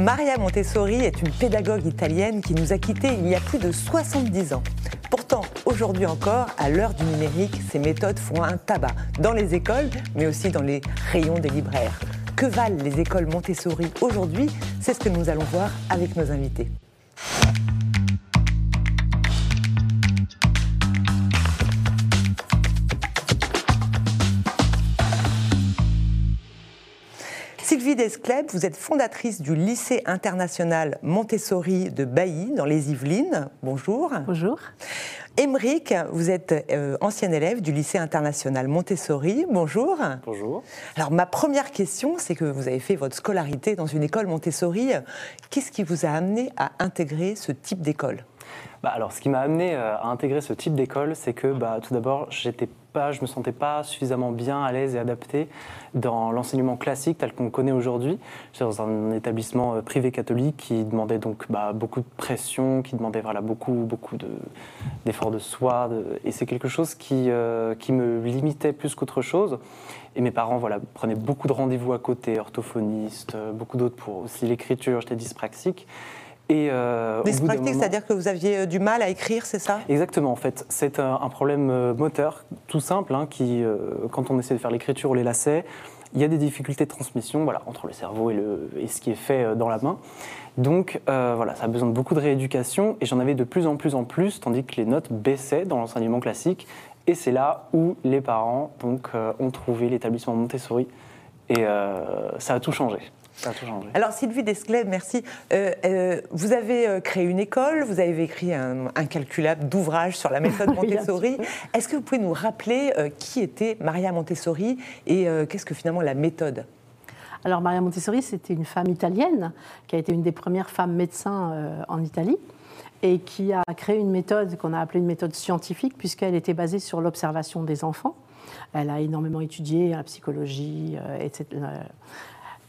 [0.00, 3.70] Maria Montessori est une pédagogue italienne qui nous a quittés il y a plus de
[3.70, 4.62] 70 ans.
[5.08, 9.88] Pourtant, aujourd'hui encore, à l'heure du numérique, ses méthodes font un tabac dans les écoles,
[10.16, 10.80] mais aussi dans les
[11.12, 12.00] rayons des libraires.
[12.34, 14.50] Que valent les écoles Montessori aujourd'hui?
[14.80, 16.68] C'est ce que nous allons voir avec nos invités.
[27.94, 33.48] Descleb, vous êtes fondatrice du lycée international Montessori de Bailly, dans les Yvelines.
[33.62, 34.12] Bonjour.
[34.26, 34.58] Bonjour.
[35.36, 39.46] Émeric, vous êtes euh, ancien élève du lycée international Montessori.
[39.50, 39.98] Bonjour.
[40.24, 40.62] Bonjour.
[40.96, 44.92] Alors, ma première question, c'est que vous avez fait votre scolarité dans une école Montessori.
[45.50, 48.24] Qu'est-ce qui vous a amené à intégrer ce type d'école?
[48.82, 51.78] Bah alors, ce qui m'a amené euh, à intégrer ce type d'école, c'est que bah,
[51.82, 55.48] tout d'abord, j'étais pas, je me sentais pas suffisamment bien à l'aise et adapté
[55.94, 58.18] dans l'enseignement classique tel qu'on connaît aujourd'hui.
[58.52, 62.96] J'étais dans un établissement euh, privé catholique qui demandait donc bah, beaucoup de pression, qui
[62.96, 64.16] demandait voilà, beaucoup, beaucoup
[65.04, 65.90] d'efforts de, soi,
[66.24, 69.58] et c'est quelque chose qui, euh, qui me limitait plus qu'autre chose.
[70.16, 74.46] Et mes parents voilà, prenaient beaucoup de rendez-vous à côté, orthophonistes, beaucoup d'autres pour aussi
[74.46, 75.88] l'écriture, j'étais dyspraxique.
[76.50, 79.80] Et euh, c'est-à-dire que vous aviez euh, du mal à écrire, c'est ça?
[79.88, 80.66] Exactement, en fait.
[80.68, 83.78] C'est un, problème euh, moteur tout simple, hein, qui, euh,
[84.10, 85.64] quand on essaie de faire l'écriture ou les lacets,
[86.14, 89.00] il y a des difficultés de transmission voilà, entre le cerveau et, le, et ce
[89.00, 89.98] qui est fait dans la main.
[90.58, 93.74] Donc voilà, ça a besoin de beaucoup de rééducation et j'en avais de plus en
[93.74, 96.68] plus en plus, tandis que les notes baissaient dans l'enseignement classique.
[97.08, 99.08] Et c'est là où les parents donc,
[99.40, 100.86] ont trouvé l'établissement Montessori
[101.48, 101.64] et
[102.38, 102.98] ça a tout changé.
[103.94, 105.22] Alors Sylvie Desclés, merci.
[105.52, 110.30] Euh, euh, vous avez euh, créé une école, vous avez écrit un incalculable d'ouvrages sur
[110.30, 111.36] la méthode Montessori.
[111.74, 116.14] Est-ce que vous pouvez nous rappeler qui était Maria Montessori et qu'est-ce que finalement la
[116.14, 116.64] méthode?
[117.44, 119.52] Alors Maria Montessori, c'était une femme italienne
[119.86, 122.38] qui a été une des premières femmes médecins en Italie
[123.02, 126.78] et qui a créé une méthode qu'on a appelée une méthode scientifique puisqu'elle était basée
[126.78, 128.16] sur l'observation des enfants.
[128.72, 131.46] Elle a énormément étudié la psychologie, etc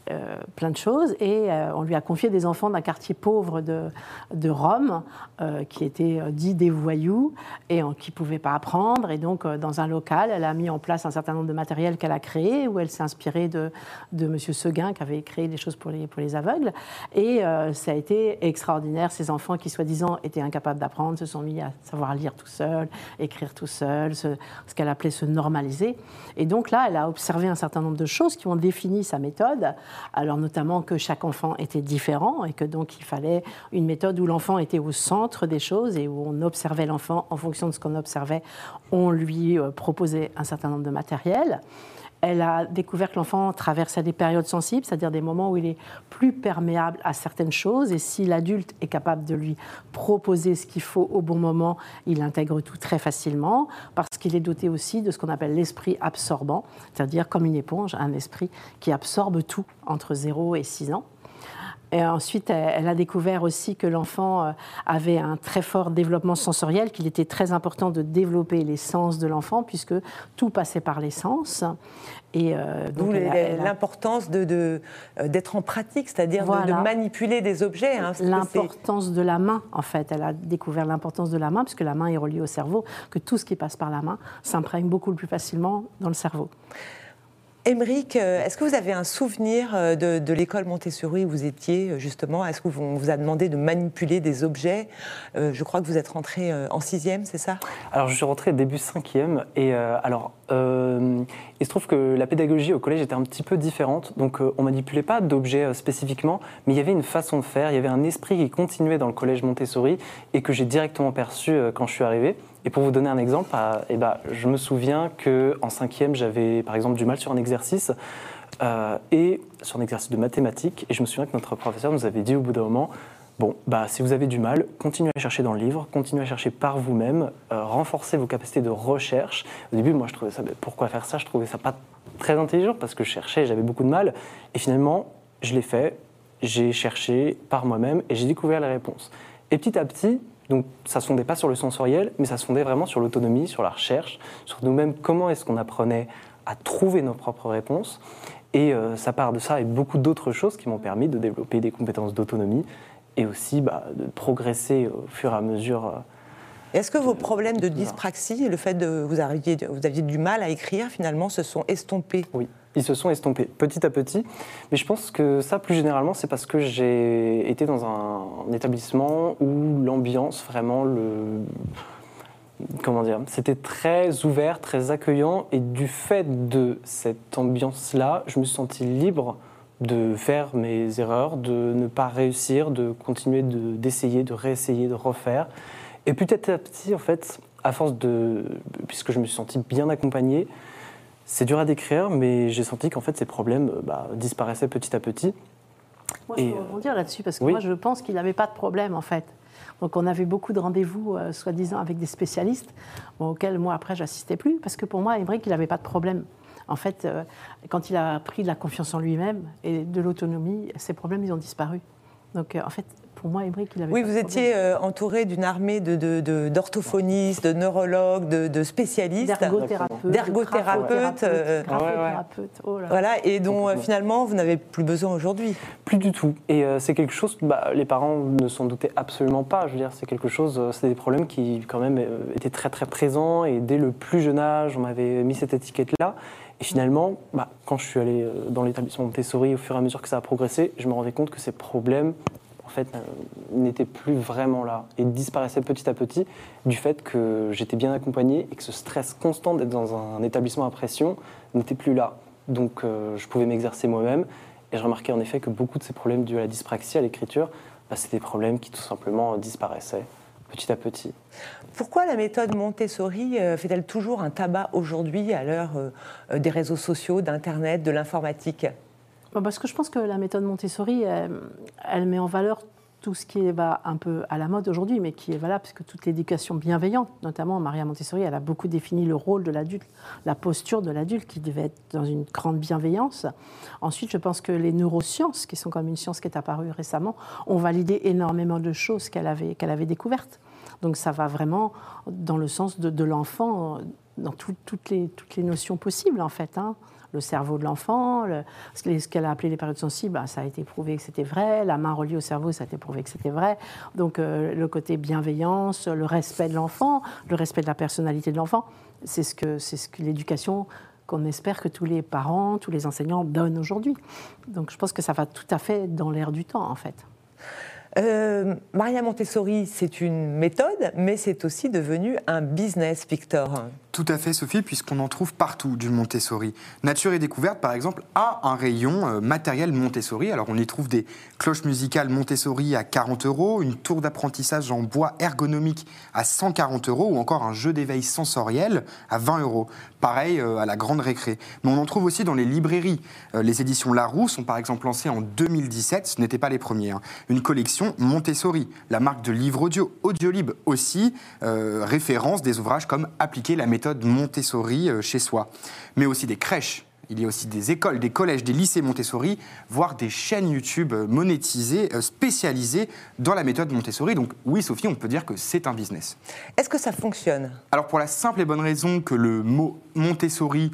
[0.08, 3.60] euh, plein de choses et euh, on lui a confié des enfants d'un quartier pauvre
[3.60, 3.88] de,
[4.32, 5.02] de Rome
[5.40, 7.34] euh, qui étaient dits des voyous
[7.68, 9.10] et qui ne pouvaient pas apprendre.
[9.10, 11.96] Et donc, dans un local, elle a mis en place un certain nombre de matériel
[11.96, 13.72] qu'elle a créé où elle s'est inspirée de,
[14.12, 14.38] de M.
[14.38, 16.72] Seguin qui avait créé des choses pour les, pour les aveugles.
[17.14, 17.40] Et
[17.72, 19.10] ça a été extraordinaire.
[19.10, 22.88] Ces enfants qui, soi-disant, étaient incapables d'apprendre se sont mis à savoir lire tout seul,
[23.18, 25.96] écrire tout seul, ce, ce qu'elle appelait se normaliser.
[26.36, 29.18] Et donc là, elle a observé un certain nombre de choses qui ont défini sa
[29.18, 29.74] méthode
[30.12, 33.42] alors notamment que chaque enfant était différent et que donc il fallait
[33.72, 37.36] une méthode où l'enfant était au centre des choses et où on observait l'enfant en
[37.36, 38.42] fonction de ce qu'on observait,
[38.92, 41.60] on lui euh, proposait un certain nombre de matériel.
[42.22, 45.76] Elle a découvert que l'enfant traversait des périodes sensibles, c'est-à-dire des moments où il est
[46.10, 47.92] plus perméable à certaines choses.
[47.92, 49.56] Et si l'adulte est capable de lui
[49.92, 54.40] proposer ce qu'il faut au bon moment, il intègre tout très facilement, parce qu'il est
[54.40, 58.50] doté aussi de ce qu'on appelle l'esprit absorbant, c'est-à-dire comme une éponge, un esprit
[58.80, 61.04] qui absorbe tout entre 0 et 6 ans.
[61.96, 64.52] Et ensuite, elle a découvert aussi que l'enfant euh,
[64.84, 69.26] avait un très fort développement sensoriel, qu'il était très important de développer les sens de
[69.26, 69.94] l'enfant, puisque
[70.36, 71.64] tout passait par les sens.
[72.34, 74.82] Et euh, D'où l'importance d'être de,
[75.24, 77.96] d'être en pratique, c'est-à-dire de, manipuler des objets.
[77.96, 80.12] Hein, l'importance de la main, en fait.
[80.12, 83.18] Elle a découvert l'importance de la main, puisque la main est reliée au cerveau, que
[83.18, 86.50] tout ce qui passe par la main s'imprègne beaucoup plus facilement dans le cerveau.
[87.68, 91.90] Émeric, euh, est-ce que vous avez un souvenir euh, de, l'école Montessori où vous étiez
[91.90, 92.46] euh, justement?
[92.46, 94.86] Est-ce qu'on vous a demandé de manipuler des objets?
[95.34, 97.58] Je crois que vous êtes rentré en sixième, c'est ça?
[97.92, 101.26] Alors je suis rentré début cinquième et alors il
[101.60, 104.16] se trouve que la pédagogie au collège était un petit peu différente.
[104.16, 107.74] Donc on manipulait pas d'objets spécifiquement, mais il y avait une façon de faire, il
[107.74, 109.98] y avait un esprit qui continuait dans le collège Montessori
[110.32, 112.36] et que j'ai directement perçu quand je suis arrivé.
[112.66, 113.56] Et pour vous donner un exemple,
[113.88, 117.92] eh ben, je me souviens qu'en cinquième, j'avais par exemple du mal sur un exercice,
[118.60, 122.06] euh, et sur un exercice de mathématiques, et je me souviens que notre professeur nous
[122.06, 122.90] avait dit au bout d'un moment,
[123.38, 126.26] bon, bah, si vous avez du mal, continuez à chercher dans le livre, continuez à
[126.26, 129.44] chercher par vous-même, euh, renforcez vos capacités de recherche.
[129.72, 131.18] Au début, moi, je trouvais ça, pourquoi faire ça?
[131.18, 131.76] Je trouvais ça pas
[132.18, 134.12] très intelligent, parce que je cherchais, j'avais beaucoup de mal,
[134.54, 135.06] et finalement,
[135.40, 135.96] je l'ai fait,
[136.42, 139.12] j'ai cherché par moi-même, et j'ai découvert les réponses.
[139.52, 142.46] Et petit à petit, donc ça se fondait pas sur le sensoriel, mais ça se
[142.46, 146.08] fondait vraiment sur l'autonomie, sur la recherche, sur nous-mêmes, comment est-ce qu'on apprenait
[146.46, 148.00] à trouver nos propres réponses.
[148.52, 151.60] Et euh, ça part de ça et beaucoup d'autres choses qui m'ont permis de développer
[151.60, 152.64] des compétences d'autonomie
[153.16, 156.02] et aussi bah, de progresser au fur et à mesure
[156.74, 160.42] Est-ce que vos problèmes de dyspraxie, le fait de vous, aviez, vous aviez du mal
[160.42, 162.24] à écrire, finalement, se sont estompés?
[162.34, 164.24] Oui, ils se sont estompés petit à petit.
[164.70, 169.36] Mais je pense que ça, plus généralement, c'est parce que j'ai été dans un, établissement
[169.40, 171.40] où l'ambiance, vraiment, le.
[172.82, 175.46] Comment dire C'était très ouvert, très accueillant.
[175.52, 179.36] Et du fait de cette ambiance-là, je me suis senti libre
[179.80, 185.48] de faire mes erreurs, de ne pas réussir, de continuer d'essayer, de, réessayer, de refaire.
[186.06, 188.44] Et petit à petit, en fait, à force de.
[188.88, 190.46] Puisque je me suis senti bien accompagné,
[191.24, 195.00] c'est dur à décrire, mais j'ai senti qu'en fait ces problèmes bah, disparaissaient petit à
[195.00, 195.34] petit.
[196.28, 198.94] Moi, je veux rebondir là-dessus parce que moi, je pense qu'il n'avait pas de problème
[198.94, 199.24] en fait.
[199.80, 202.72] Donc, on avait beaucoup de rendez-vous, euh, soi-disant, avec des spécialistes,
[203.18, 206.24] auxquels moi, après, j'assistais plus, parce que pour moi, Émeric, il n'avait pas de problème.
[206.68, 207.24] En fait, euh,
[207.68, 211.32] quand il a pris de la confiance en lui-même et de l'autonomie, ses problèmes, ils
[211.32, 211.80] ont disparu.
[212.34, 212.86] Donc, euh, en fait,
[213.26, 213.92] pour moi, Émeric, il avait.
[213.92, 221.24] Oui, vous étiez euh, entouré d'une armée d'orthophonistes, de, de, neurologues, de, spécialistes, d'ergothérapeutes, d'ergothérapeutes,
[221.24, 221.64] euh,
[222.64, 225.56] oh voilà, et dont euh, finalement vous n'avez plus besoin aujourd'hui.
[225.84, 226.36] Plus du tout.
[226.48, 229.66] Et c'est quelque chose, bah, les parents ne s'en doutaient absolument pas.
[229.66, 232.00] Je veux dire, c'est quelque chose, c'est des problèmes qui quand même
[232.36, 233.44] étaient très très présents.
[233.44, 236.14] Et dès le plus jeune âge, on m'avait mis cette étiquette-là.
[236.60, 240.00] Et finalement, bah, quand je suis allé dans l'établissement Montessori, au fur et à mesure
[240.00, 242.14] que ça a progressé, je me rendais compte que ces problèmes
[242.66, 243.00] en fait, euh,
[243.52, 246.26] n'était plus vraiment là et disparaissait petit à petit
[246.66, 250.66] du fait que j'étais bien accompagné et que ce stress constant d'être dans un établissement
[250.66, 251.16] à pression
[251.54, 252.16] n'était plus là.
[252.48, 254.26] Donc euh, je pouvais m'exercer moi-même
[254.72, 257.00] et je remarquais en effet que beaucoup de ces problèmes dus à la dyspraxie, à
[257.00, 257.50] l'écriture,
[257.88, 260.04] bah, c'était des problèmes qui tout simplement disparaissaient
[260.50, 261.12] petit à petit.
[261.76, 265.70] Pourquoi la méthode Montessori euh, fait-elle toujours un tabac aujourd'hui à l'heure
[266.34, 268.66] des réseaux sociaux, d'Internet, de l'informatique?
[269.42, 272.58] Parce que je pense que la méthode Montessori, elle, met en valeur
[273.00, 275.62] tout ce qui est bah, un peu à la mode aujourd'hui, mais qui est valable,
[275.62, 279.50] parce que toute l'éducation bienveillante, notamment Maria Montessori, elle a beaucoup défini le rôle de
[279.50, 279.86] l'adulte,
[280.24, 283.26] la posture de l'adulte qui devait être dans une grande bienveillance.
[283.80, 287.14] Ensuite, je pense que les neurosciences, qui sont comme une science qui est apparue récemment,
[287.46, 290.40] ont validé énormément de choses qu'elle avait, découvertes.
[290.82, 291.72] Donc ça va vraiment
[292.06, 293.78] dans le sens de, l'enfant,
[294.18, 296.58] dans toutes, les, toutes les notions possibles, en fait.
[296.58, 296.74] Hein
[297.16, 298.26] le cerveau de l'enfant,
[298.74, 301.64] ce qu'elle a appelé les périodes sensibles, bah, ça a été prouvé que c'était vrai,
[301.64, 303.58] la main reliée au cerveau, ça a été prouvé que c'était vrai.
[303.94, 308.36] Donc euh, le côté bienveillance, le respect de l'enfant, le respect de la personnalité de
[308.36, 308.66] l'enfant,
[309.04, 310.66] c'est ce que, c'est ce que l'éducation
[311.06, 313.94] qu'on espère que tous les parents, tous les enseignants donnent aujourd'hui.
[314.48, 317.06] Donc je pense que ça va tout à fait dans l'air du temps en fait.
[317.98, 323.64] Euh, Maria Montessori, c'est une méthode, mais c'est aussi devenu un business, Victor.
[323.96, 326.52] Tout à fait, Sophie, puisqu'on en trouve partout du Montessori.
[326.82, 330.30] Nature et Découverte, par exemple, a un rayon euh, matériel Montessori.
[330.30, 331.06] Alors, on y trouve des
[331.38, 337.08] cloches musicales Montessori à 40 euros, une tour d'apprentissage en bois ergonomique à 140 euros,
[337.10, 339.66] ou encore un jeu d'éveil sensoriel à 20 euros.
[340.02, 341.38] Pareil euh, à la grande récré.
[341.64, 343.00] Mais on en trouve aussi dans les librairies.
[343.32, 347.00] les éditions Larousse ont par exemple lancé en 2017, ce n'était pas les premiers, hein,
[347.30, 353.08] une collection Montessori, la marque de livres audio, Audiolib aussi, euh, référence des ouvrages comme
[353.18, 355.50] Appliquer la méthode Montessori euh, chez soi.
[355.96, 359.38] Mais aussi des crèches, il y a aussi des écoles, des collèges, des lycées Montessori,
[359.70, 362.88] voire des chaînes YouTube monétisées, euh, spécialisées
[363.18, 364.14] dans la méthode Montessori.
[364.14, 366.16] Donc oui, Sophie, on peut dire que c'est un business.
[366.56, 367.52] Est-ce que ça fonctionne?
[367.70, 370.72] Alors pour la simple et bonne raison que le mot Montessori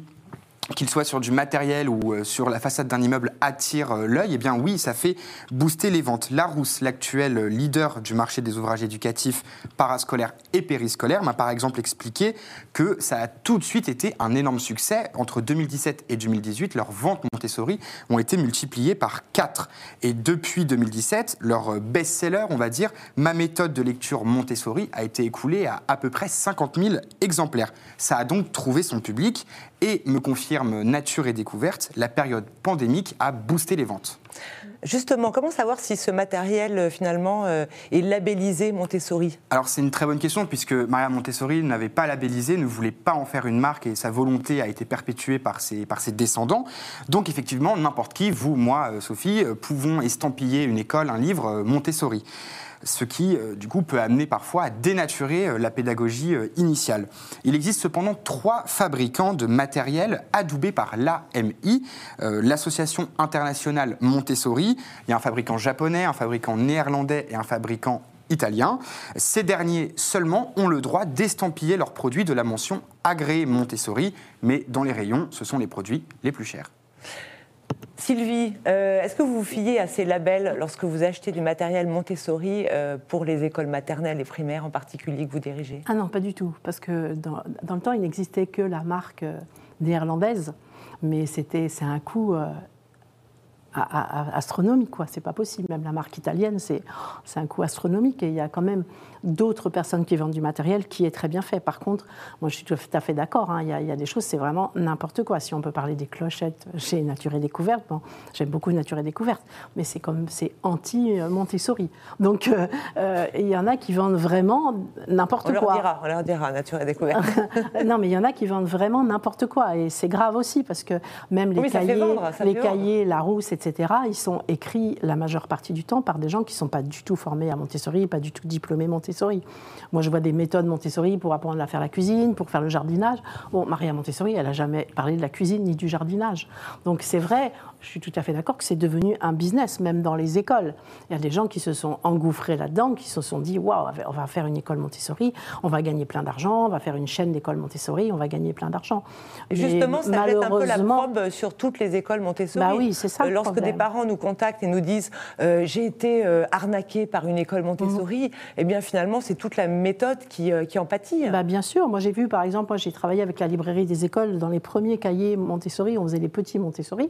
[0.75, 4.33] qu'il soit sur du matériel ou euh, sur la façade d'un immeuble attire euh, l'œil,
[4.33, 5.15] eh bien oui, ça fait
[5.51, 6.29] booster les ventes.
[6.29, 9.43] Larousse, l'actuel leader du marché des ouvrages éducatifs
[9.77, 12.35] parascolaires et périscolaires, m'a par exemple expliqué
[12.71, 15.11] que ça a tout de suite été un énorme succès.
[15.15, 17.79] Entre 2017 et 2018, leurs ventes Montessori
[18.09, 19.69] ont été multipliées par 4.
[20.01, 25.23] Et depuis 2017, leur best-seller, on va dire, Ma méthode de lecture Montessori, a été
[25.23, 27.73] écoulée à à peu près 50 000 exemplaires.
[27.97, 29.45] Ça a donc trouvé son public
[29.81, 30.19] et me
[30.61, 34.19] Nature et Découverte, la période pandémique a boosté les ventes.
[34.83, 39.39] Justement, comment savoir si ce matériel euh, finalement euh, est labellisé Montessori?
[39.49, 43.13] Alors c'est une très bonne question puisque Maria Montessori n'avait pas labellisé, ne voulait pas
[43.13, 46.65] en faire une marque et sa volonté a été perpétuée par ses, par ses descendants.
[47.07, 52.23] Donc effectivement, n'importe qui, vous, moi, euh, Sophie, pouvons estampiller une école, un livre Montessori
[52.83, 57.07] ce qui, euh, du coup, peut amener parfois à dénaturer euh, la pédagogie euh, initiale.
[57.43, 61.83] Il existe cependant trois fabricants de matériel adoubés par l'AMI,
[62.19, 64.77] l'Association internationale Montessori.
[65.07, 68.79] Il y a un fabricant japonais, un fabricant néerlandais et un fabricant italien.
[69.15, 74.65] Ces derniers seulement ont le droit d'estampiller leurs produits de la mention agréé Montessori, mais
[74.67, 76.71] dans les rayons, ce sont les produits les plus chers.
[78.03, 81.87] Sylvie, euh, est-ce que vous vous fiez à ces labels lorsque vous achetez du matériel
[81.87, 85.83] Montessori euh, pour les écoles maternelles et primaires en particulier que vous dirigez?
[85.85, 87.41] Ah non, pas du tout, parce que dans,
[87.73, 89.39] le temps, il n'existait que la marque euh,
[89.79, 90.53] néerlandaise,
[91.01, 92.35] mais c'était, c'est un coût
[93.73, 95.05] astronomique, quoi.
[95.09, 95.67] C'est pas possible.
[95.69, 96.81] Même la marque italienne, c'est,
[97.25, 98.83] c'est un coût astronomique, et il y a quand même
[99.23, 101.59] d'autres personnes qui vendent du matériel qui est très bien fait.
[101.61, 102.05] Par contre,
[102.41, 103.51] moi, je suis tout à fait d'accord.
[103.51, 105.39] hein, Il, y a, il y a des choses, c'est vraiment n'importe quoi.
[105.39, 108.01] Si on peut parler des clochettes chez Nature et Découverte, bon,
[108.33, 109.41] j'aime beaucoup Nature et Découverte,
[109.75, 111.89] mais c'est comme c'est anti euh, Montessori.
[112.19, 114.73] Donc, euh, euh, il y en a qui vendent vraiment
[115.07, 115.73] n'importe On leur quoi.
[115.75, 117.23] dira, on leur dira, nature et découverte.
[117.85, 119.77] non, mais il y en a qui vendent vraiment n'importe quoi.
[119.77, 120.95] Et c'est grave aussi parce que
[121.31, 123.62] même les Oui, cahiers, vendre, les cahiers, la rousse, etc.,
[124.07, 126.81] ils sont écrits la majeure partie du temps par des gens qui ne sont pas
[126.81, 129.41] du tout formés à Montessori, pas du tout diplômés Montessori.
[129.91, 132.69] Moi, je vois des méthodes Montessori pour apprendre à faire la cuisine, pour faire le
[132.69, 133.19] jardinage.
[133.51, 136.47] Bon, Maria Montessori, elle n'a jamais parlé de la cuisine ni du jardinage.
[136.85, 140.01] Donc c'est vrai, je suis tout à fait d'accord que c'est devenu un business, même
[140.01, 140.73] dans les écoles.
[141.09, 143.87] Il y a des gens qui se sont engouffrés là-dedans, qui se sont dit waouh,
[144.07, 147.07] on va faire une école Montessori, on va gagner plein d'argent, on va faire une
[147.07, 149.03] chaîne d'écoles Montessori, on va gagner plein d'argent.
[149.49, 152.65] Mais Justement, ça jette un peu la malheureusement- probe sur toutes les écoles Montessori.
[152.65, 153.23] Bah oui, c'est ça
[153.55, 157.37] Lorsque des parents nous contactent et nous disent euh, j'ai été euh, arnaqué par une
[157.37, 161.29] école Montessori, eh bien finalement c'est toute la méthode qui, euh, qui en pâtit.
[161.29, 164.05] Bah, bien sûr, moi j'ai vu par exemple, moi j'ai travaillé avec la librairie des
[164.05, 164.37] écoles.
[164.37, 167.09] Dans les premiers cahiers Montessori, on faisait les petits Montessori,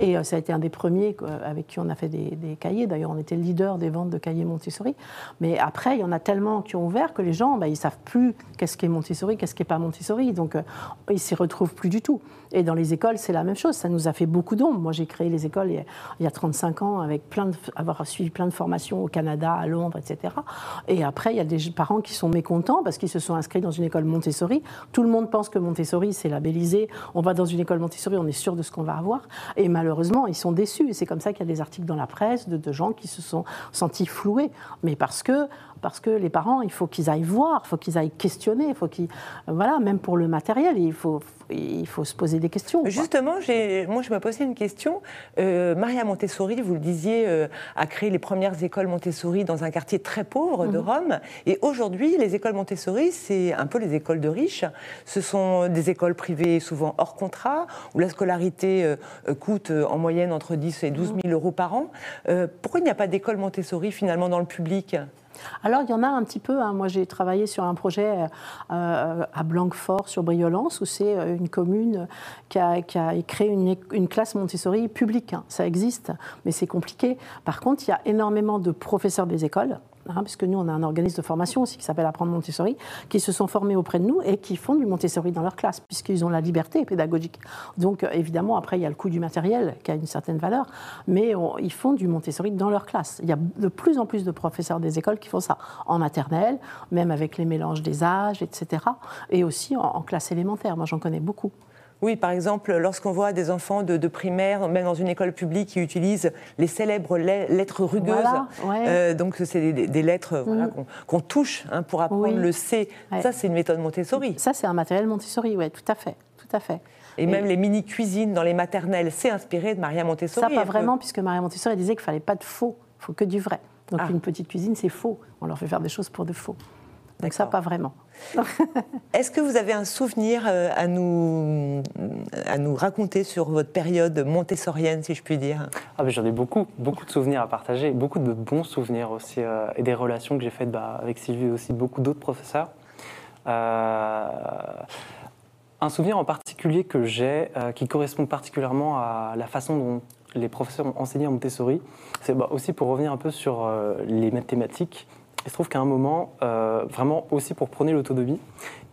[0.00, 2.56] et euh, ça a été un des premiers avec qui on a fait des, des
[2.56, 4.94] cahiers, d'ailleurs on était leader des ventes de cahiers Montessori,
[5.40, 7.76] mais après il y en a tellement qui ont ouvert que les gens, bah, ils
[7.76, 10.62] savent plus qu'est-ce qui est Montessori, qu'est-ce qui n'est pas Montessori, donc euh,
[11.10, 12.20] ils s'y retrouvent plus du tout.
[12.52, 14.78] Et dans les écoles c'est la même chose, ça nous a fait beaucoup d'ombre.
[14.78, 15.84] Moi j'ai créé les écoles il y a,
[16.20, 19.52] il y a 35 ans avec plein de, avoir suivi plein de formations au Canada,
[19.52, 20.34] à Londres, etc.
[20.88, 23.60] Et après il y a des parents qui sont mécontents parce qu'ils se sont inscrits
[23.60, 24.62] dans une école Montessori.
[24.92, 26.88] Tout le monde pense que Montessori, c'est labellisé.
[27.14, 29.22] On va dans une école Montessori, on est sûr de ce qu'on va avoir.
[29.56, 30.88] Et malheureusement, ils sont déçus.
[30.88, 32.92] Et c'est comme ça qu'il y a des articles dans la presse de, de gens
[32.92, 34.50] qui se sont sentis floués.
[34.82, 35.48] Mais parce que,
[35.82, 38.74] parce que les parents, il faut qu'ils aillent voir, il faut qu'ils aillent questionner, il
[38.74, 39.08] faut qu'ils.
[39.46, 41.20] Voilà, même pour le matériel, il faut,
[41.50, 42.82] il faut se poser des questions.
[42.86, 43.32] Justement,
[43.88, 45.02] moi je me posais une question.
[45.38, 49.70] Euh, Maria Montessori, vous le disiez, euh, a créé les premières écoles Montessori dans un
[49.70, 50.72] quartier très pauvre Mhm.
[50.72, 51.20] de Rome.
[51.46, 54.64] Et aujourd'hui, les écoles Montessori, c'est un peu les écoles de riches.
[55.04, 58.96] Ce sont des écoles privées souvent hors contrat, où la scolarité euh,
[59.28, 61.86] euh, coûte euh, en moyenne entre 10 et 12 000 euros par an.
[62.28, 64.96] Euh, pourquoi il n'y a pas d'école Montessori finalement dans le public?
[65.62, 66.60] Alors, il y en a un petit peu.
[66.60, 66.72] hein.
[66.72, 68.26] Moi, j'ai travaillé sur un projet
[68.70, 72.08] euh, à Blanquefort, sur Briolance, où c'est euh, une commune
[72.48, 72.82] qui a,
[73.22, 75.34] créé une classe Montessori publique.
[75.34, 75.44] hein.
[75.48, 76.12] Ça existe,
[76.44, 77.18] mais c'est compliqué.
[77.44, 79.78] Par contre, il y a énormément de professeurs des écoles.
[80.08, 82.76] Hein, nous, on a un organisme de formation aussi qui s'appelle Apprendre Montessori,
[83.08, 85.80] qui se sont formés auprès de nous et qui font du Montessori dans leur classe,
[85.80, 87.38] puisqu'ils ont la liberté pédagogique.
[87.78, 90.38] Donc, euh, évidemment, après, il y a le coût du matériel qui a une certaine
[90.38, 90.66] valeur,
[91.06, 93.20] mais ils font du Montessori dans leur classe.
[93.22, 95.98] Il y a de plus en plus de professeurs des écoles qui font ça, en
[95.98, 96.58] maternelle,
[96.90, 98.84] même avec les mélanges des âges, etc.
[99.30, 100.76] Et aussi en classe élémentaire.
[100.76, 101.52] Moi, j'en connais beaucoup.
[102.02, 105.68] Oui, par exemple, lorsqu'on voit des enfants de, de primaire, même dans une école publique,
[105.70, 108.14] qui utilisent les célèbres le- lettres rugueuses.
[108.22, 108.84] Voilà, ouais.
[108.88, 110.68] Euh, donc, c'est des, des- des lettres voilà,
[111.06, 112.34] qu'on touche hein, pour apprendre Oui.
[112.34, 112.88] le C.
[113.12, 113.22] Ouais.
[113.22, 114.34] Ça, c'est une méthode Montessori.
[114.36, 116.16] Ça, c'est un matériel Montessori, oui, tout à fait.
[116.38, 116.80] Tout à fait.
[117.18, 120.44] Et, même les mini-cuisines dans les maternelles, c'est inspiré de Maria Montessori.
[120.48, 123.04] Ça, pas peut- vraiment, puisque Maria Montessori elle disait qu'il fallait pas de faux, il
[123.04, 123.60] faut que du vrai.
[123.90, 124.08] Donc Ah.
[124.10, 125.20] une petite cuisine, c'est faux.
[125.40, 126.56] On leur fait faire des choses pour de faux.
[127.22, 127.94] Donc ça, pas vraiment.
[129.14, 131.82] Est-ce que vous avez un souvenir euh, à nous,
[132.46, 135.68] à nous raconter sur votre période montessorienne, si je puis dire?
[135.98, 139.40] Ah, ben, J'en ai beaucoup, beaucoup de souvenirs à partager, beaucoup de bons souvenirs aussi,
[139.40, 142.70] euh, et des relations que j'ai faites bah, avec Sylvie et aussi beaucoup d'autres professeurs.
[143.46, 144.26] Euh,
[145.80, 150.02] un souvenir en particulier que j'ai, euh, qui correspond particulièrement à la façon dont
[150.34, 151.82] les professeurs ont enseigné en Montessori,
[152.20, 155.08] c'est bah, aussi pour revenir un peu sur euh, les mathématiques.
[155.44, 158.38] Il se trouve qu'à un moment, euh, vraiment aussi pour prôner l'autonomie,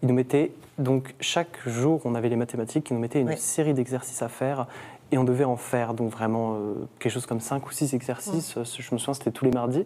[0.01, 3.37] ils nous mettaient, donc chaque jour on avait les mathématiques, ils nous mettaient une Oui.
[3.37, 4.65] série d'exercices à faire
[5.11, 8.57] et on devait en faire donc vraiment euh, quelque chose comme 5 ou 6 exercices,
[8.57, 9.85] euh, je me souviens c'était tous les mardis.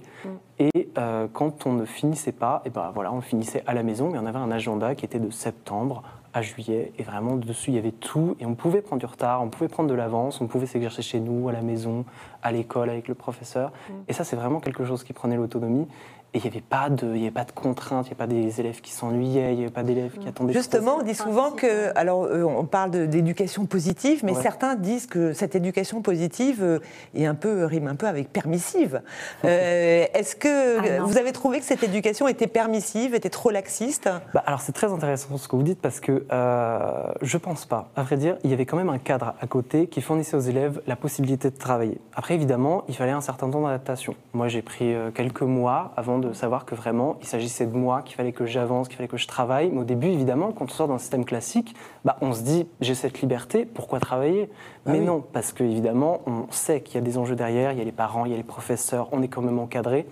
[0.60, 4.10] Et euh, quand on ne finissait pas, et ben voilà, on finissait à la maison,
[4.12, 6.03] mais on avait un agenda qui était de septembre
[6.34, 9.41] à juillet, et vraiment dessus il y avait tout, et on pouvait prendre du retard,
[9.41, 12.05] on pouvait prendre de l'avance, on pouvait s'exercer chez nous, à la maison,
[12.41, 13.72] à l'école avec le professeur.
[14.08, 15.88] Et ça, c'est vraiment quelque chose qui prenait l'autonomie.
[16.36, 18.28] Et il n'y avait pas de, il y avait pas de contraintes, il n'y avait
[18.28, 20.54] pas des élèves qui s'ennuyaient, il n'y avait pas d'élèves qui attendaient.
[20.54, 24.42] Justement, on dit souvent que, alors, euh, on parle d'éducation positive, mais Ouais.
[24.42, 26.80] certains disent que cette éducation positive euh,
[27.13, 29.02] est un peu rime un peu avec permissive.
[29.46, 34.10] Euh, Est-ce que Ah vous avez trouvé que cette éducation était permissive, était trop laxiste?
[34.34, 37.90] Bah, alors c'est très intéressant ce que vous dites parce que euh, je pense pas.
[37.96, 40.40] À vrai dire, il y avait quand même un cadre à côté qui fournissait aux
[40.40, 42.00] élèves la possibilité de travailler.
[42.16, 44.16] Après évidemment, il fallait un certain temps d'adaptation.
[44.34, 48.15] Moi j'ai pris quelques mois avant de savoir que vraiment il s'agissait de moi, qu'il
[48.15, 49.70] fallait que j'avance, qu'il fallait que je travaille.
[49.72, 51.75] Mais au début évidemment, quand on sort d'un système classique,
[52.06, 54.50] bah, on se dit j'ai cette liberté, pourquoi travailler?
[54.86, 55.06] Mais oui.
[55.06, 57.86] non, parce que évidemment on sait qu'il y a des enjeux derrière, il y a
[57.86, 60.08] les parents, il y a les professeurs, on est quand même encadré.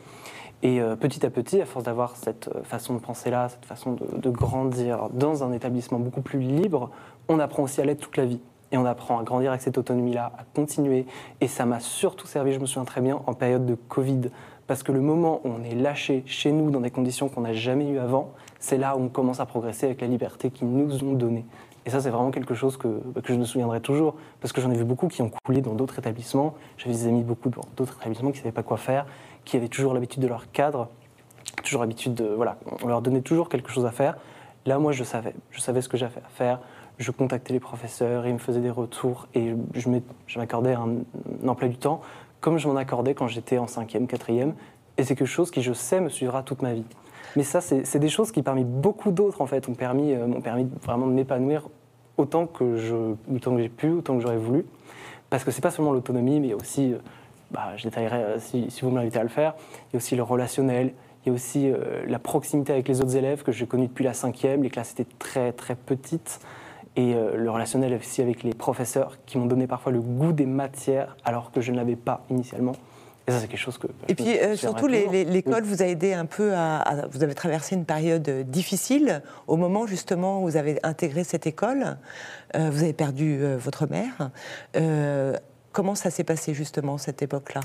[0.63, 3.65] Et euh, petit à petit, à force d'avoir cette euh, façon de penser là, cette
[3.65, 6.91] façon de, de grandir dans un établissement beaucoup plus libre,
[7.29, 8.39] on apprend aussi à l'être toute la vie.
[8.71, 11.05] Et on apprend à grandir avec cette autonomie-là, à continuer.
[11.41, 14.29] Et ça m'a surtout servi, je me souviens très bien, en période de Covid.
[14.71, 17.51] Parce que le moment où on est lâché chez nous dans des conditions qu'on n'a
[17.51, 21.03] jamais eues avant, c'est là où on commence à progresser avec la liberté qu'ils nous
[21.03, 21.43] ont donnée.
[21.85, 24.61] Et ça, c'est vraiment quelque chose que, bah, que je me souviendrai toujours, parce que
[24.61, 26.53] j'en ai vu beaucoup qui ont coulé dans d'autres établissements.
[26.77, 29.05] J'avais des amis beaucoup dans d'autres établissements qui ne savaient pas quoi faire,
[29.43, 30.87] qui avaient toujours l'habitude de leur cadre,
[31.65, 32.23] toujours l'habitude de...
[32.23, 34.15] Voilà, on leur donnait toujours quelque chose à faire.
[34.65, 35.33] Là, moi, je savais.
[35.49, 36.61] Je savais ce que j'avais à faire.
[36.97, 40.99] Je contactais les professeurs, ils me faisaient des retours, et je m'accordais un
[41.45, 41.99] emploi du temps
[42.41, 44.53] comme je m'en accordais quand j'étais en cinquième, quatrième.
[44.97, 46.85] Et c'est quelque chose qui, je sais, me suivra toute ma vie.
[47.37, 50.41] Mais ça, c'est des choses qui, parmi beaucoup d'autres, en fait, m'ont permis, euh, m'ont
[50.41, 51.69] permis vraiment de m'épanouir
[52.17, 54.65] autant que j'ai pu, autant que j'aurais voulu.
[55.29, 56.97] Parce que c'est pas seulement l'autonomie, mais aussi, euh,
[57.51, 59.53] bah, je détaillerai euh, si, si vous m'invitez à le faire,
[59.89, 60.93] il y a aussi le relationnel,
[61.25, 64.03] il y a aussi euh, la proximité avec les autres élèves que j'ai connus depuis
[64.03, 64.63] la cinquième.
[64.63, 66.39] Les classes étaient très très petites.
[66.97, 70.45] Et euh, le relationnel aussi avec les professeurs qui m'ont donné parfois le goût des
[70.45, 72.73] matières alors que je ne l'avais pas initialement.
[73.27, 73.87] Et ça, c'est quelque chose que.
[74.07, 75.69] Et puis euh, surtout, l'école Oui.
[75.69, 79.57] vous a aidé un peu à, à- Vous avez traversé une période euh, difficile au
[79.57, 81.97] moment justement où vous avez intégré cette école.
[82.55, 84.31] Euh, vous avez perdu euh, votre mère.
[85.71, 87.61] Comment ça s'est passé justement cette époque-là?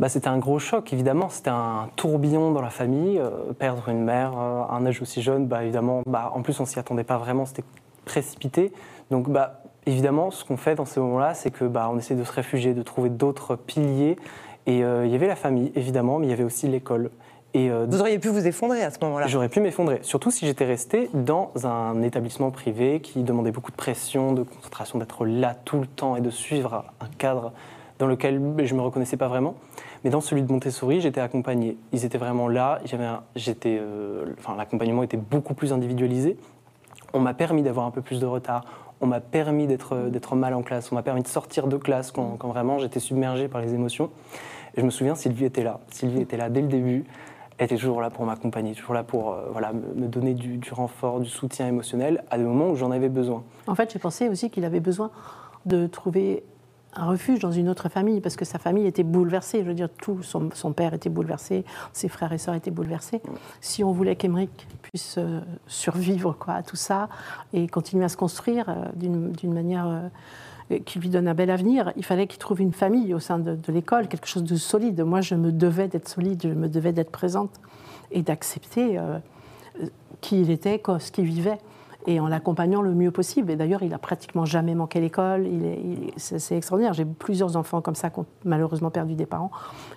[0.00, 1.28] Bah, c'était un gros choc, évidemment.
[1.28, 3.20] C'était un tourbillon dans la famille.
[3.60, 6.80] Perdre une mère à un âge aussi jeune, bah, évidemment, bah, en plus, on s'y
[6.80, 7.46] attendait pas vraiment.
[7.46, 7.62] C'était
[8.06, 8.72] précipité.
[9.10, 12.24] Donc, bah, évidemment, ce qu'on fait dans ces moments-là, c'est que bah, on essaie de
[12.24, 14.16] se réfugier, de trouver d'autres piliers.
[14.66, 17.10] Et euh, il y avait la famille, évidemment, mais il y avait aussi l'école.
[17.54, 19.26] Et euh, Vous auriez pu vous effondrer à ce moment-là.
[19.26, 23.76] J'aurais pu m'effondrer, surtout si j'étais resté dans un établissement privé qui demandait beaucoup de
[23.76, 27.52] pression, de concentration, d'être là tout le temps et de suivre un cadre
[27.98, 29.54] dans lequel je ne me reconnaissais pas vraiment.
[30.04, 31.78] Mais dans celui de Montessori, j'étais accompagné.
[31.92, 32.80] Ils étaient vraiment là.
[33.34, 36.36] J'étais, euh, enfin, l'accompagnement était beaucoup plus individualisé.
[37.12, 38.64] On m'a permis d'avoir un peu plus de retard.
[39.00, 40.90] On m'a permis d'être d'être mal en classe.
[40.92, 44.10] On m'a permis de sortir de classe quand, vraiment j'étais submergé par les émotions.
[44.74, 45.80] Et je me souviens, Sylvie était là.
[45.90, 47.04] Sylvie était là dès le début.
[47.58, 51.30] Elle était toujours là pour m'accompagner, toujours là pour euh, me donner du renfort, du
[51.30, 53.44] soutien émotionnel à des moments où j'en avais besoin.
[53.66, 55.10] En fait, j'ai pensé aussi qu'il avait besoin
[55.64, 56.44] de trouver
[56.96, 59.60] un refuge dans une autre famille, parce que sa famille était bouleversée.
[59.60, 63.20] Je veux dire, tout, son, père était bouleversé, ses frères et sœurs étaient bouleversés.
[63.60, 67.08] Si on voulait qu'Emeric puisse euh, survivre quoi, à tout ça
[67.52, 69.86] et continuer à se construire euh, d'une manière
[70.70, 73.38] euh, qui lui donne un bel avenir, il fallait qu'il trouve une famille au sein
[73.38, 75.00] de, de l'école, quelque chose de solide.
[75.02, 77.50] Moi, je me devais d'être solide, je me devais d'être présente
[78.10, 79.00] et d'accepter
[80.20, 81.58] qui il était, quoi, ce qu'il vivait,
[82.06, 83.50] et en l'accompagnant le mieux possible.
[83.50, 85.46] Et d'ailleurs, il a pratiquement jamais manqué l'école.
[86.16, 86.94] C'est extraordinaire.
[86.94, 89.50] J'ai plusieurs enfants comme ça qui ont malheureusement perdu des parents,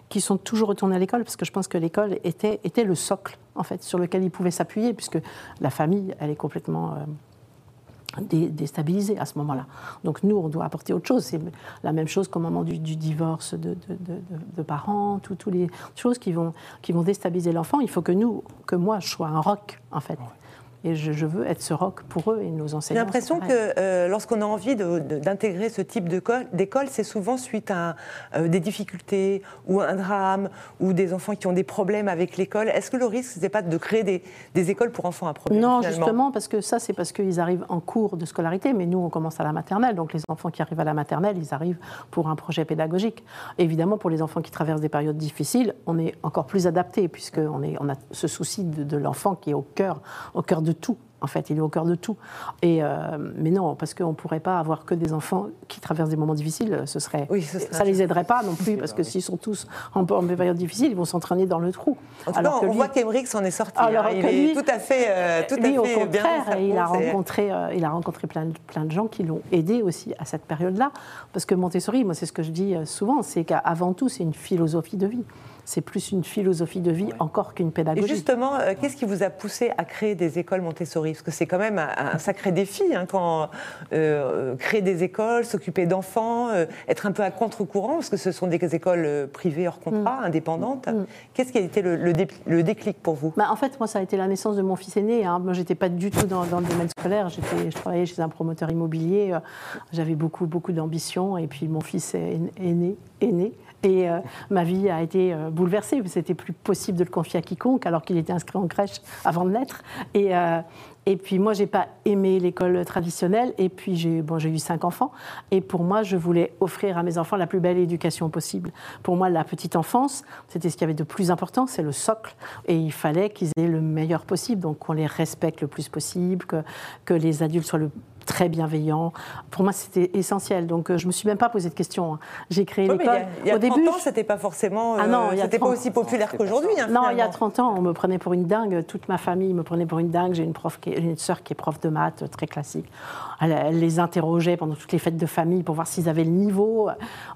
[0.09, 3.37] qui sont toujours retournés à l'école parce que je pense que l'école était, le socle
[3.55, 5.19] en fait sur lequel ils pouvaient s'appuyer, puisque
[5.61, 9.65] la famille, elle est complètement euh, dé- déstabilisée à ce moment-là.
[10.03, 11.23] Donc nous, on doit apporter autre chose.
[11.23, 11.39] C'est
[11.83, 13.75] la même chose qu'au moment du, divorce de,
[14.63, 17.81] parents, toutes tout les choses qui vont, qui vont déstabiliser l'enfant.
[17.81, 20.17] Il faut que nous, que moi, je sois un roc, en fait.
[20.85, 23.01] Et je, je veux être ce roc pour eux et nos J'ai enseignants.
[23.01, 23.73] l'impression c'est pareil.
[23.75, 27.95] que euh, lorsqu'on a envie d'intégrer ce type d'école, c'est souvent suite à
[28.35, 32.69] euh, des difficultés ou un drame ou des enfants qui ont des problèmes avec l'école.
[32.69, 34.23] Est-ce que le risque, ce n'est pas de créer des,
[34.55, 37.65] des écoles pour enfants à problème Non, justement, parce que ça, c'est parce qu'ils arrivent
[37.69, 39.95] en cours de scolarité, mais nous, on commence à la maternelle.
[39.95, 41.79] Donc, les enfants qui arrivent à la maternelle, ils arrivent
[42.11, 43.23] pour un projet pédagogique.
[43.57, 47.61] Évidemment, pour les enfants qui traversent des périodes difficiles, on est encore plus adapté, puisqu'on
[47.79, 50.01] on a ce souci de, de l'enfant qui est au cœur,
[50.33, 50.97] au cœur de tout.
[51.21, 52.15] en fait, il est au cœur de tout.
[52.61, 56.09] Et, euh, mais non, parce qu'on ne pourrait pas avoir que des enfants qui traversent
[56.09, 57.27] des moments difficiles, ce serait,
[57.71, 60.91] ça ne les aiderait pas non plus, parce que s'ils sont tous en, période difficile,
[60.91, 61.97] ils vont s'entraîner dans le trou.
[62.25, 63.77] En tout Alors cas, on voit qu'Emeric s'en est sorti.
[63.77, 64.11] Alors hein.
[64.13, 67.51] il est tout à fait, euh, tout lui, à fait au contraire, il a rencontré,
[67.51, 70.91] euh, il a rencontré plein, plein de gens qui l'ont aidé aussi à cette période-là,
[71.33, 74.33] parce que Montessori, moi c'est ce que je dis souvent, c'est qu'avant tout c'est une
[74.33, 75.25] philosophie de vie
[75.69, 78.03] c'est plus une philosophie de vie encore qu'une pédagogie.
[78.03, 81.11] Et justement, euh, qu'est-ce qui vous a poussé à créer des écoles Montessori?
[81.11, 83.49] Parce que c'est quand même un, sacré défi, hein, quand
[83.93, 88.31] euh, créer des écoles, s'occuper d'enfants, euh, être un peu à contre-courant, parce que ce
[88.31, 90.23] sont des écoles privées hors contrat, mm.
[90.23, 90.87] indépendantes.
[90.87, 91.05] Mm.
[91.35, 92.13] Qu'est-ce qui a été le,
[92.63, 93.31] déclic pour vous?
[93.37, 95.23] Bah, En fait, moi, ça a été la naissance de mon fils aîné.
[95.23, 95.37] Hein.
[95.37, 97.29] Moi, j'étais pas du tout dans, le domaine scolaire.
[97.29, 99.37] Je travaillais chez un promoteur immobilier.
[99.91, 101.37] J'avais beaucoup, beaucoup d'ambition.
[101.37, 102.95] Et puis, mon fils est, est né.
[103.21, 106.01] Est né et euh, ma vie a été euh, bouleversée.
[106.05, 109.45] C'était plus possible de le confier à quiconque, alors qu'il était inscrit en crèche avant
[109.45, 109.83] de naître.
[110.13, 110.61] Et, euh,
[111.05, 113.53] et puis moi, j'ai pas aimé l'école traditionnelle.
[113.57, 115.11] Et puis j'ai bon, eu cinq enfants.
[115.51, 118.71] Et pour moi, je voulais offrir à mes enfants la plus belle éducation possible.
[119.01, 121.93] Pour moi, la petite enfance, c'était ce qu'il y avait de plus important, c'est le
[121.93, 122.35] socle.
[122.67, 124.61] Et il fallait qu'ils aient le meilleur possible.
[124.61, 126.63] Donc qu'on les respecte le plus possible, que,
[127.05, 127.91] que les adultes soient le
[128.29, 129.11] très bienveillant.
[129.49, 130.67] Pour moi, c'était essentiel.
[130.67, 132.13] Donc, euh, je me suis même pas posé de questions.
[132.13, 132.19] Hein.
[132.51, 133.25] J'ai créé l'école.
[133.43, 135.67] Il y a, Au 30 début, ans, c'était pas forcément, ah non, euh, c'était pas
[135.67, 136.79] aussi populaire qu'aujourd'hui.
[136.79, 138.85] Hein, non, il y a 30 ans, on me prenait pour une dingue.
[138.85, 140.33] Toute ma famille me prenait pour une dingue.
[140.33, 142.85] J'ai une prof, qui une sœur qui est prof de maths, très classique.
[143.41, 146.89] Elle, les interrogeait pendant toutes les fêtes de famille pour voir s'ils avaient le niveau.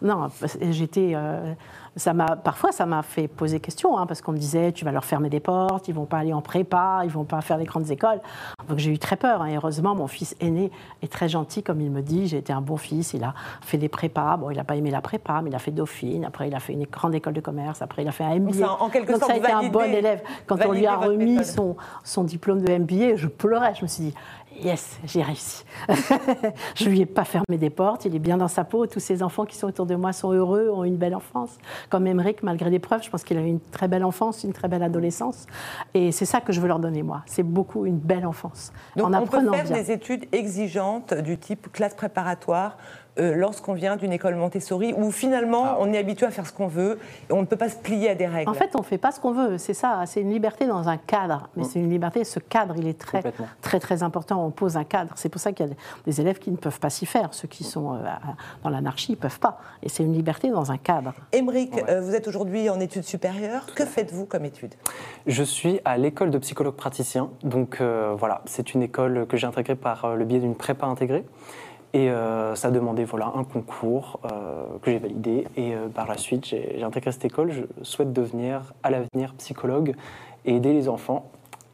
[0.03, 0.27] Non,
[0.69, 1.53] j'étais euh,
[1.95, 4.91] ça m'a parfois ça m'a fait poser question hein, parce qu'on me disait tu vas
[4.91, 7.65] leur fermer des portes, ils vont pas aller en prépa, ils vont pas faire les
[7.65, 8.19] grandes écoles.
[8.67, 9.41] Donc j'ai eu très peur.
[9.41, 9.53] Hein.
[9.55, 10.71] heureusement mon fils aîné
[11.01, 12.27] est très gentil comme il me dit.
[12.27, 13.13] J'ai été un bon fils.
[13.13, 14.37] Il a fait des prépas.
[14.37, 16.25] Bon il n'a pas aimé la prépa mais il a fait Dauphine.
[16.25, 17.81] Après il a fait une grande école de commerce.
[17.81, 18.65] Après il a fait un MBA.
[18.65, 20.21] Donc, en quelque Donc ça a été un bon élève.
[20.47, 23.73] Quand on lui a remis son, son diplôme de MBA, je pleurais.
[23.75, 24.13] Je me suis dit
[24.61, 25.63] Yes, j'ai réussi.
[26.75, 28.85] je lui ai pas fermé des portes, il est bien dans sa peau.
[28.85, 31.57] Tous ces enfants qui sont autour de moi sont heureux, ont une belle enfance.
[31.89, 34.67] Comme Emmerich, malgré l'épreuve, je pense qu'il a eu une très belle enfance, une très
[34.67, 35.47] belle adolescence.
[35.93, 37.23] Et c'est ça que je veux leur donner, moi.
[37.25, 38.71] C'est beaucoup une belle enfance.
[38.95, 42.77] Donc on peut faire des études exigeantes du type classe préparatoire,
[43.19, 45.77] euh, lorsqu'on vient d'une école Montessori où finalement ah.
[45.79, 46.97] on est habitué à faire ce qu'on veut
[47.29, 48.49] et on ne peut pas se plier à des règles.
[48.49, 50.01] En fait, on ne fait pas ce qu'on veut, c'est ça.
[50.07, 51.65] C'est une liberté dans un cadre, mais mm.
[51.65, 52.23] c'est une liberté.
[52.23, 53.21] Ce cadre, il est très,
[53.61, 54.43] très, très important.
[54.43, 55.13] On pose un cadre.
[55.15, 55.73] C'est pour ça qu'il y a
[56.05, 57.33] des élèves qui ne peuvent pas s'y faire.
[57.33, 57.99] Ceux qui sont euh,
[58.63, 59.59] dans l'anarchie, ne peuvent pas.
[59.83, 61.13] Et c'est une liberté dans un cadre.
[61.31, 63.67] Émeric, euh, vous êtes aujourd'hui en études supérieures.
[63.75, 64.73] Que faites-vous comme études?
[65.27, 67.29] Je suis à l'école de psychologue praticien.
[67.43, 71.25] Donc voilà, c'est une école que j'ai intégrée par le biais d'une prépa intégrée.
[71.93, 75.47] Et euh, ça demandait voilà, un concours euh, que j'ai validé.
[75.55, 77.51] Et euh, par la suite, j'ai intégré cette école.
[77.51, 79.95] Je souhaite devenir à l'avenir psychologue
[80.45, 81.29] et aider les enfants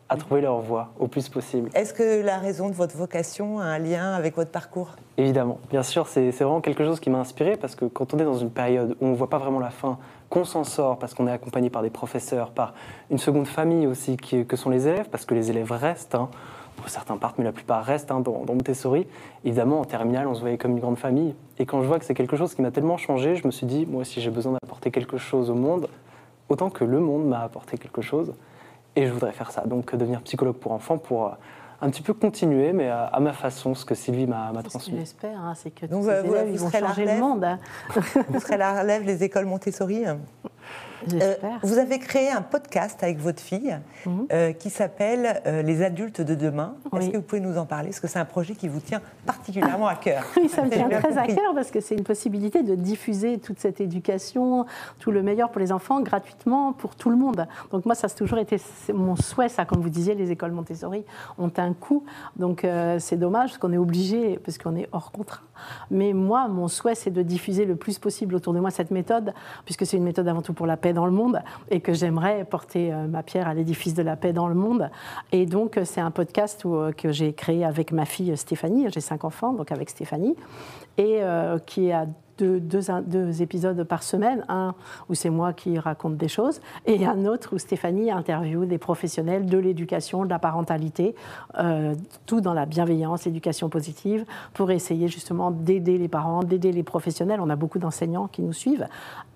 [0.09, 1.69] à trouver leur voie au plus possible.
[1.75, 4.95] Est-ce que la raison de votre vocation a un lien avec votre parcours?
[5.17, 8.23] Évidemment, bien sûr, c'est vraiment quelque chose qui m'a inspiré parce que quand on est
[8.23, 11.13] dans une période où on ne voit pas vraiment la fin, qu'on s'en sort parce
[11.13, 12.73] qu'on est accompagné par des professeurs, par
[13.11, 16.15] une seconde famille aussi qui, que sont les élèves, parce que les élèves restent.
[16.15, 16.29] Hein,
[16.87, 19.07] certains partent, mais la plupart restent hein, dans, Montessori.
[19.43, 21.35] Évidemment, en terminale, on se voyait comme une grande famille.
[21.57, 23.65] Et quand je vois que c'est quelque chose qui m'a tellement changé, je me suis
[23.65, 25.87] dit, moi, si j'ai besoin d'apporter quelque chose au monde,
[26.47, 28.33] autant que le monde m'a apporté quelque chose.
[28.95, 29.61] Et je voudrais faire ça.
[29.65, 31.31] Donc, devenir psychologue pour enfants pour euh,
[31.81, 34.97] un petit peu continuer, mais à, ma façon, ce que Sylvie m'a transmis.
[34.97, 37.43] J'espère, hein, c'est que Donc, ces élèves, vous, ils vont changer le monde.
[37.43, 37.59] Hein.
[38.29, 40.05] vous serez la relève des écoles Montessori
[41.13, 44.27] euh, vous avez créé un podcast avec votre fille mhm.
[44.31, 46.75] euh, qui s'appelle euh, Les adultes de demain.
[46.97, 47.89] Est-ce que vous pouvez nous en parler?
[47.89, 50.23] Parce que c'est un projet qui vous tient particulièrement à cœur.
[50.37, 53.59] oui, ça me tient très à cœur parce que c'est une possibilité de diffuser toute
[53.59, 54.65] cette éducation,
[54.99, 57.47] tout le meilleur pour les enfants, gratuitement pour tout le monde.
[57.71, 58.57] Donc moi, ça a toujours été
[58.93, 61.03] mon souhait, ça, comme vous disiez, les écoles Montessori
[61.37, 62.03] ont un coût.
[62.35, 62.65] Donc
[62.99, 65.41] c'est dommage parce qu'on est obligé, parce qu'on est hors contrat.
[65.91, 69.33] Mais moi, mon souhait, c'est de diffuser le plus possible autour de moi cette méthode,
[69.65, 72.45] puisque c'est une méthode avant tout pour la paix dans le monde et que j'aimerais
[72.45, 74.89] porter euh, ma pierre à l'édifice de la paix dans le monde.
[75.31, 78.87] Et donc, euh, c'est un podcast euh, que j'ai créé avec ma fille Stéphanie.
[78.89, 80.35] J'ai cinq enfants, donc avec Stéphanie,
[80.97, 81.21] et
[81.65, 81.95] qui est
[82.41, 84.75] à deux, épisodes par semaine, un
[85.09, 89.45] où c'est moi qui raconte des choses, et un autre où Stéphanie interviewe des professionnels
[89.45, 91.15] de l'éducation, de la parentalité,
[91.57, 96.83] euh, tout dans la bienveillance, l'éducation positive, pour essayer justement d'aider les parents, d'aider les
[96.83, 97.39] professionnels.
[97.41, 98.87] On a beaucoup d'enseignants qui nous suivent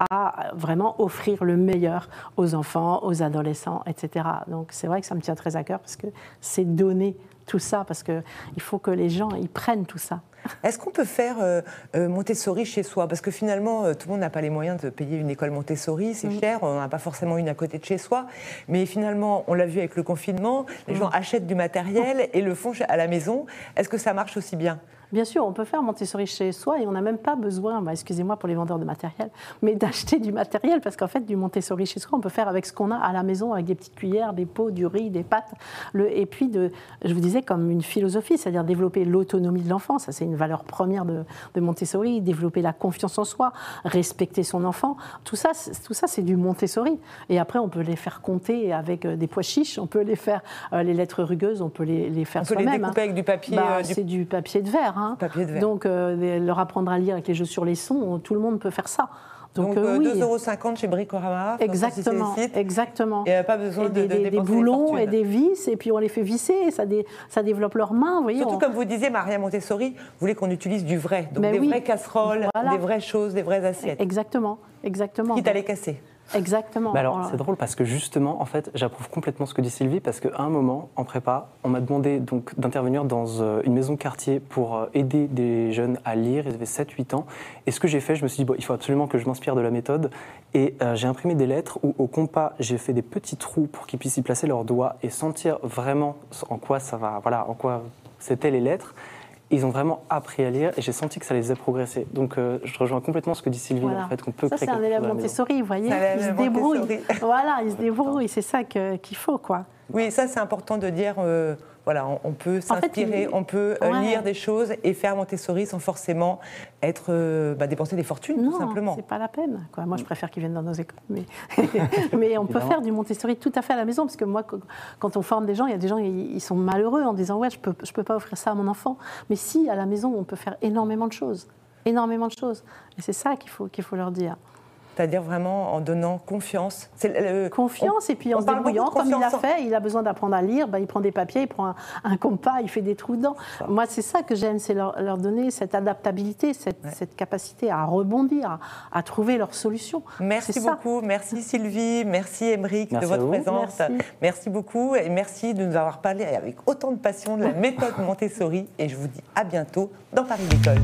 [0.10, 4.26] à vraiment offrir le meilleur aux enfants, aux adolescents, etc.
[4.48, 6.08] Donc c'est vrai que ça me tient très à cœur parce que
[6.42, 8.24] c'est donner tout ça parce qu'il
[8.60, 10.22] faut que les gens ils prennent tout ça.
[10.62, 11.62] Est-ce qu'on peut faire euh,
[11.96, 13.08] euh, Montessori chez soi?
[13.08, 15.52] Parce que finalement, euh, tout le monde n'a pas les moyens de payer une école
[15.52, 18.28] Montessori, c'est cher, on n'a pas forcément une à côté de chez soi.
[18.68, 20.98] Mais finalement, on l'a vu avec le confinement, les Mm.
[20.98, 23.46] gens achètent du matériel et le font à la maison.
[23.78, 24.80] Est-ce que ça marche aussi bien?
[25.14, 27.92] Bien sûr, on peut faire Montessori chez soi et on n'a même pas besoin, bah,
[27.92, 29.30] excusez-moi pour les vendeurs de matériel,
[29.62, 32.66] mais d'acheter du matériel parce qu'en fait, du Montessori chez soi, on peut faire avec
[32.66, 35.22] ce qu'on a à la maison, avec des petites cuillères, des pots, du riz, des
[35.24, 35.54] pâtes.
[35.94, 36.72] Le, et puis, de,
[37.06, 40.00] je vous disais, comme une philosophie, c'est-à-dire développer l'autonomie de l'enfant.
[40.00, 41.24] Ça, c'est une valeur première de,
[41.54, 42.20] de Montessori.
[42.20, 43.54] Développer la confiance en soi,
[43.86, 44.98] respecter son enfant.
[45.26, 47.00] Tout ça, c'est- tout ça, c'est du Montessori.
[47.30, 50.16] Et après, on peut les faire compter avec euh, des pois chiches, on peut les
[50.16, 50.42] faire,
[50.74, 52.82] euh, les lettres rugueuses, on peut les, les faire On peut les soi-même.
[52.82, 53.04] découper hein.
[53.04, 54.98] avec du papier, Bah, euh, du- C'est du papier de verre.
[54.98, 55.03] hein.
[55.20, 55.62] Papier de verre.
[55.62, 58.60] Donc, euh, leur apprendre à lire avec les jeux sur les sons, tout le monde
[58.60, 59.10] peut faire ça.
[59.56, 61.58] Donc, Donc, euh, euh, oui, 2,50 chez Bricorama.
[61.60, 63.24] exactement, exactement.
[63.28, 65.68] A pas besoin Et de, des, de des- des dépenser des boulons et des vis,
[65.68, 68.18] et puis on les fait visser, et ça, dé- ça développe leurs mains.
[68.18, 71.44] Vous voyez, Surtout on- comme vous disiez, Maria Montessori voulait qu'on utilise du vrai, donc
[71.44, 71.68] Mais des oui.
[71.70, 72.72] vraies casseroles, Voilà.
[72.72, 75.36] des vraies choses, des vraies assiettes, Exactement, exactement.
[75.36, 76.02] quitte à les casser.
[76.36, 76.94] Exactement.
[76.94, 77.30] Alors, Voilà.
[77.30, 80.30] c'est drôle parce que justement, en fait, j'approuve complètement ce que dit Sylvie parce qu'à
[80.40, 84.40] un moment, en prépa, on m'a demandé donc d'intervenir dans euh, une maison de quartier
[84.40, 86.46] pour euh, aider des jeunes à lire.
[86.48, 87.26] Ils avaient 7-8 ans.
[87.68, 89.26] Et ce que j'ai fait, je me suis dit, bon, il faut absolument que je
[89.28, 90.10] m'inspire de la méthode.
[90.54, 93.86] Et euh, j'ai imprimé des lettres où, au compas, j'ai fait des petits trous pour
[93.86, 96.16] qu'ils puissent y placer leurs doigts et sentir vraiment
[96.50, 97.84] en quoi ça va, voilà, en quoi
[98.20, 98.96] c'était les lettres.
[99.52, 102.08] Ils ont vraiment appris à lire et j'ai senti que ça les a progressé.
[102.12, 104.06] Donc, euh, je rejoins complètement ce que dit Sylvie, Voilà.
[104.06, 105.04] en fait, qu'on peut Ça, créer c'est un élève.
[105.06, 105.90] Montessori, vous voyez.
[106.18, 107.00] Il se débrouille.
[107.22, 108.28] Voilà, il se débrouille.
[108.30, 109.66] C'est ça que- qu'il faut, quoi.
[109.94, 113.30] Oui, ça c'est important de dire, euh, voilà, on, on peut En fait, s'inspirer, il-
[113.34, 114.02] on peut euh, Ouais.
[114.02, 116.40] lire des choses et faire Montessori sans forcément
[116.82, 118.94] être, euh, bah, dépenser des fortunes, tout Non, simplement.
[118.96, 119.68] c'est pas la peine.
[119.72, 119.86] Quoi.
[119.86, 121.00] Moi, je préfère qu'ils viennent dans nos écoles.
[121.10, 121.24] Mais,
[122.18, 124.04] mais on peut faire du Montessori tout à fait à la maison.
[124.04, 124.44] Parce que moi,
[125.00, 127.14] quand on forme des gens, il y a des gens, ils ils sont malheureux en
[127.14, 128.98] disant Ouais, je peux, je peux pas offrir ça à mon enfant.
[129.30, 131.48] Mais si, à la maison, on peut faire énormément de choses.
[131.86, 132.64] Énormément de choses.
[132.98, 134.38] Et c'est ça qu'il faut, qu'il faut leur dire.
[134.96, 136.90] C'est-à-dire vraiment en donnant confiance.
[137.04, 140.36] Le- Confiance, et puis en se débrouillant, comme il a fait, il a besoin d'apprendre
[140.36, 142.96] à lire, bah, il prend des papiers, il prend un, un compas, il fait des
[142.96, 143.36] trous dedans.
[143.68, 147.84] Moi, c'est ça que j'aime, c'est leur, leur donner cette adaptabilité, cette, cette capacité à
[147.86, 148.60] rebondir,
[148.92, 150.04] à, à trouver leur solution.
[150.20, 150.72] Merci ça.
[150.72, 153.80] beaucoup, merci Sylvie, merci Émeric de votre présence.
[153.80, 153.98] Merci.
[154.22, 157.94] Merci beaucoup et merci de nous avoir parlé avec autant de passion de la méthode
[158.06, 160.78] Montessori et je vous dis à bientôt dans Paris l'école.